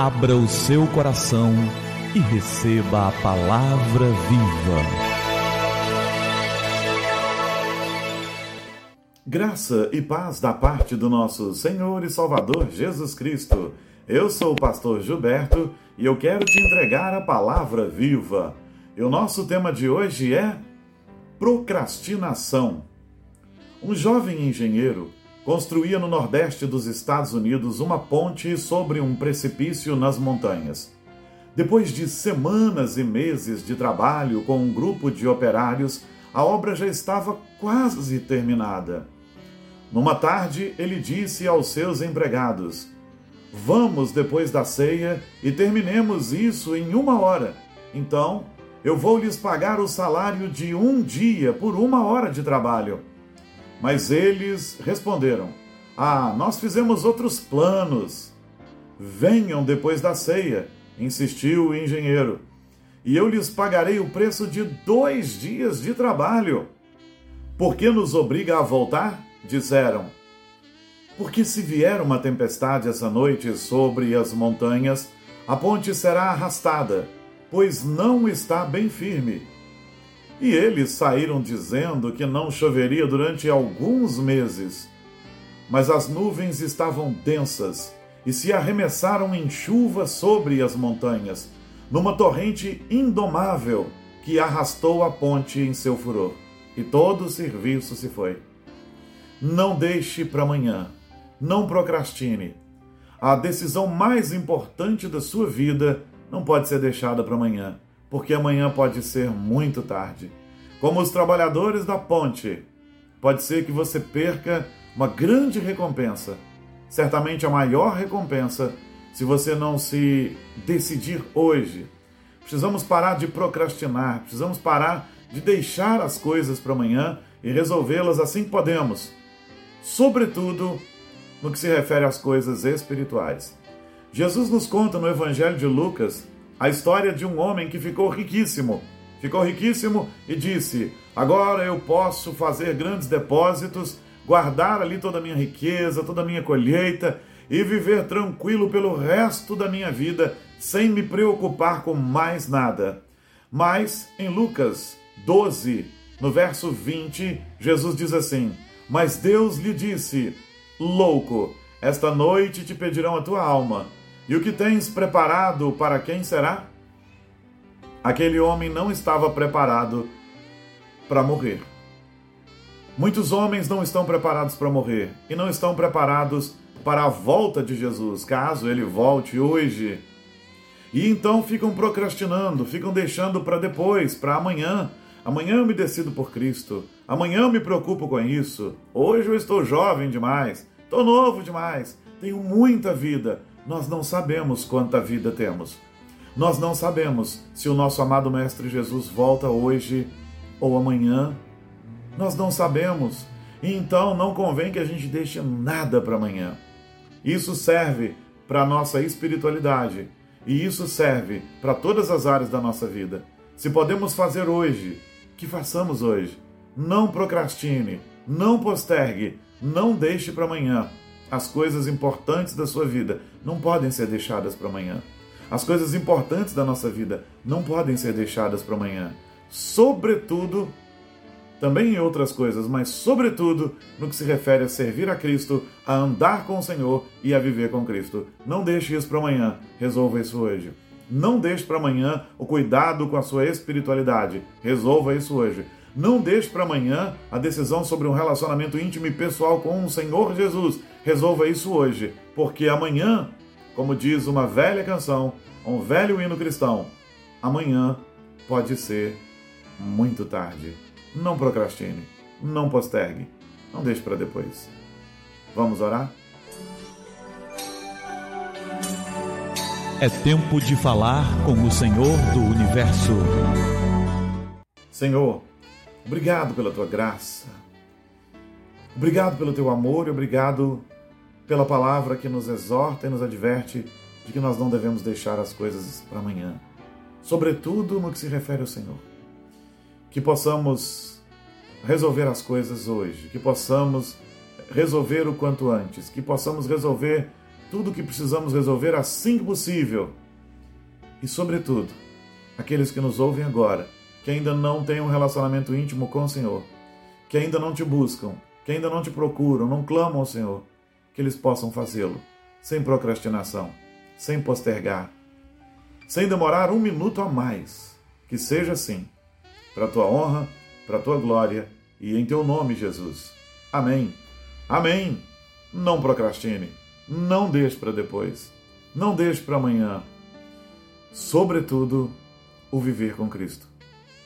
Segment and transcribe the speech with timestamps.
[0.00, 1.52] Abra o seu coração
[2.14, 4.80] e receba a palavra viva.
[9.26, 13.74] Graça e paz da parte do nosso Senhor e Salvador Jesus Cristo.
[14.06, 18.54] Eu sou o pastor Gilberto e eu quero te entregar a palavra viva.
[18.96, 20.60] E o nosso tema de hoje é
[21.40, 22.84] procrastinação.
[23.82, 25.10] Um jovem engenheiro
[25.48, 30.92] construía no nordeste dos Estados Unidos uma ponte sobre um precipício nas montanhas.
[31.56, 36.02] Depois de semanas e meses de trabalho com um grupo de operários,
[36.34, 39.08] a obra já estava quase terminada.
[39.90, 42.86] Numa tarde, ele disse aos seus empregados:
[43.50, 47.54] Vamos depois da ceia e terminemos isso em uma hora.
[47.94, 48.44] Então,
[48.84, 53.00] eu vou lhes pagar o salário de um dia por uma hora de trabalho.
[53.80, 55.50] Mas eles responderam:
[55.96, 58.32] Ah, nós fizemos outros planos.
[58.98, 62.40] Venham depois da ceia, insistiu o engenheiro,
[63.04, 66.66] e eu lhes pagarei o preço de dois dias de trabalho.
[67.56, 69.24] Por que nos obriga a voltar?
[69.44, 70.10] Disseram.
[71.16, 75.08] Porque se vier uma tempestade essa noite sobre as montanhas,
[75.46, 77.08] a ponte será arrastada,
[77.50, 79.46] pois não está bem firme
[80.40, 84.88] e eles saíram dizendo que não choveria durante alguns meses.
[85.68, 91.50] Mas as nuvens estavam densas e se arremessaram em chuva sobre as montanhas,
[91.90, 93.88] numa torrente indomável
[94.24, 96.34] que arrastou a ponte em seu furor.
[96.76, 98.38] E todo o serviço se foi.
[99.42, 100.90] Não deixe para amanhã.
[101.40, 102.54] Não procrastine.
[103.20, 107.80] A decisão mais importante da sua vida não pode ser deixada para amanhã
[108.10, 110.30] porque amanhã pode ser muito tarde.
[110.80, 112.62] Como os trabalhadores da ponte,
[113.20, 116.36] pode ser que você perca uma grande recompensa,
[116.88, 118.74] certamente a maior recompensa,
[119.12, 121.86] se você não se decidir hoje.
[122.40, 128.44] Precisamos parar de procrastinar, precisamos parar de deixar as coisas para amanhã e resolvê-las assim
[128.44, 129.12] que podemos,
[129.82, 130.80] sobretudo
[131.42, 133.56] no que se refere às coisas espirituais.
[134.12, 136.26] Jesus nos conta no Evangelho de Lucas
[136.58, 138.82] a história de um homem que ficou riquíssimo.
[139.20, 145.34] Ficou riquíssimo e disse: Agora eu posso fazer grandes depósitos, guardar ali toda a minha
[145.34, 147.20] riqueza, toda a minha colheita
[147.50, 153.02] e viver tranquilo pelo resto da minha vida, sem me preocupar com mais nada.
[153.50, 155.86] Mas em Lucas 12,
[156.20, 158.52] no verso 20, Jesus diz assim:
[158.88, 160.36] Mas Deus lhe disse:
[160.78, 163.97] Louco, esta noite te pedirão a tua alma
[164.28, 166.64] e o que tens preparado para quem será?
[168.04, 170.06] Aquele homem não estava preparado
[171.08, 171.62] para morrer.
[172.96, 177.74] Muitos homens não estão preparados para morrer e não estão preparados para a volta de
[177.74, 179.98] Jesus, caso ele volte hoje.
[180.92, 184.90] E então ficam procrastinando, ficam deixando para depois, para amanhã.
[185.24, 186.84] Amanhã eu me decido por Cristo.
[187.06, 188.74] Amanhã eu me preocupo com isso.
[188.92, 194.98] Hoje eu estou jovem demais, estou novo demais, tenho muita vida nós não sabemos quanta
[194.98, 195.76] vida temos.
[196.34, 200.08] Nós não sabemos se o nosso amado Mestre Jesus volta hoje
[200.58, 201.36] ou amanhã.
[202.16, 203.26] Nós não sabemos.
[203.62, 206.56] Então não convém que a gente deixe nada para amanhã.
[207.22, 210.08] Isso serve para a nossa espiritualidade.
[210.46, 213.22] E isso serve para todas as áreas da nossa vida.
[213.54, 214.98] Se podemos fazer hoje,
[215.36, 216.38] que façamos hoje.
[216.74, 220.88] Não procrastine, não postergue, não deixe para amanhã.
[221.30, 225.02] As coisas importantes da sua vida não podem ser deixadas para amanhã.
[225.50, 229.12] As coisas importantes da nossa vida não podem ser deixadas para amanhã.
[229.50, 230.68] Sobretudo,
[231.60, 235.94] também em outras coisas, mas sobretudo no que se refere a servir a Cristo, a
[235.94, 238.26] andar com o Senhor e a viver com Cristo.
[238.46, 240.72] Não deixe isso para amanhã, resolva isso hoje.
[241.10, 245.64] Não deixe para amanhã o cuidado com a sua espiritualidade, resolva isso hoje.
[245.98, 250.32] Não deixe para amanhã a decisão sobre um relacionamento íntimo e pessoal com o Senhor
[250.36, 250.78] Jesus.
[251.04, 253.30] Resolva isso hoje, porque amanhã,
[253.74, 255.32] como diz uma velha canção,
[255.66, 256.86] um velho hino cristão,
[257.42, 257.96] amanhã
[258.46, 259.16] pode ser
[259.76, 260.72] muito tarde.
[261.16, 262.06] Não procrastine,
[262.40, 263.26] não postergue,
[263.74, 264.68] não deixe para depois.
[265.52, 266.12] Vamos orar?
[270.00, 273.14] É tempo de falar com o Senhor do universo.
[274.92, 275.47] Senhor,
[276.08, 277.48] Obrigado pela tua graça.
[278.96, 280.82] Obrigado pelo teu amor e obrigado
[281.46, 283.84] pela palavra que nos exorta e nos adverte
[284.24, 286.58] de que nós não devemos deixar as coisas para amanhã,
[287.22, 288.96] sobretudo no que se refere ao Senhor.
[290.10, 291.20] Que possamos
[291.84, 294.16] resolver as coisas hoje, que possamos
[294.70, 297.28] resolver o quanto antes, que possamos resolver
[297.70, 300.08] tudo o que precisamos resolver assim que possível.
[301.22, 301.88] E, sobretudo,
[302.56, 303.97] aqueles que nos ouvem agora,
[304.28, 306.62] que ainda não têm um relacionamento íntimo com o Senhor,
[307.30, 310.62] que ainda não te buscam, que ainda não te procuram, não clamam ao Senhor,
[311.14, 312.20] que eles possam fazê-lo
[312.60, 313.70] sem procrastinação,
[314.18, 315.10] sem postergar,
[316.06, 317.96] sem demorar um minuto a mais.
[318.28, 319.08] Que seja assim,
[319.74, 320.46] para a tua honra,
[320.86, 321.66] para a tua glória
[321.98, 323.32] e em teu nome, Jesus.
[323.72, 324.12] Amém.
[324.68, 325.22] Amém.
[325.72, 326.70] Não procrastine,
[327.08, 328.52] não deixe para depois,
[328.94, 330.02] não deixe para amanhã.
[331.14, 332.10] Sobretudo,
[332.70, 333.67] o viver com Cristo.